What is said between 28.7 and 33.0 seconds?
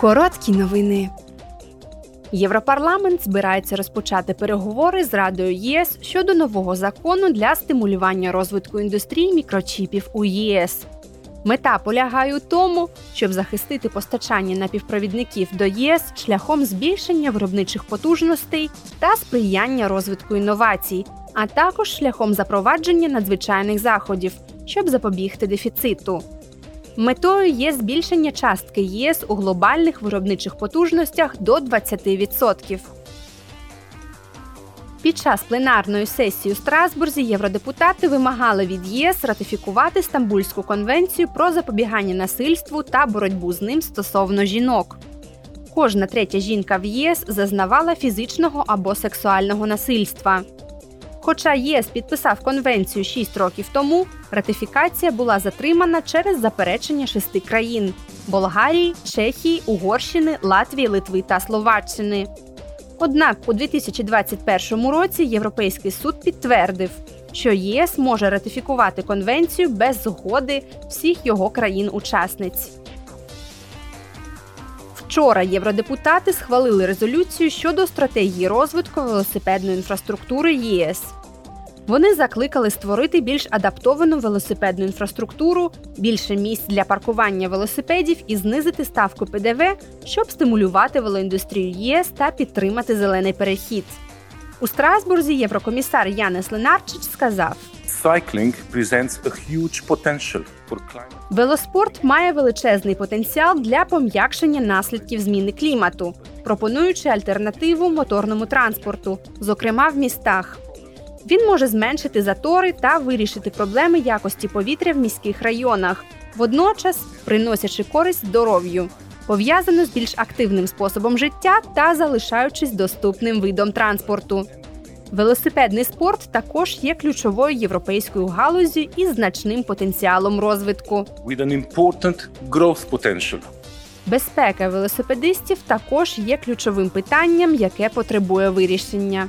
ЄС у глобальних виробничих потужностях до 20%.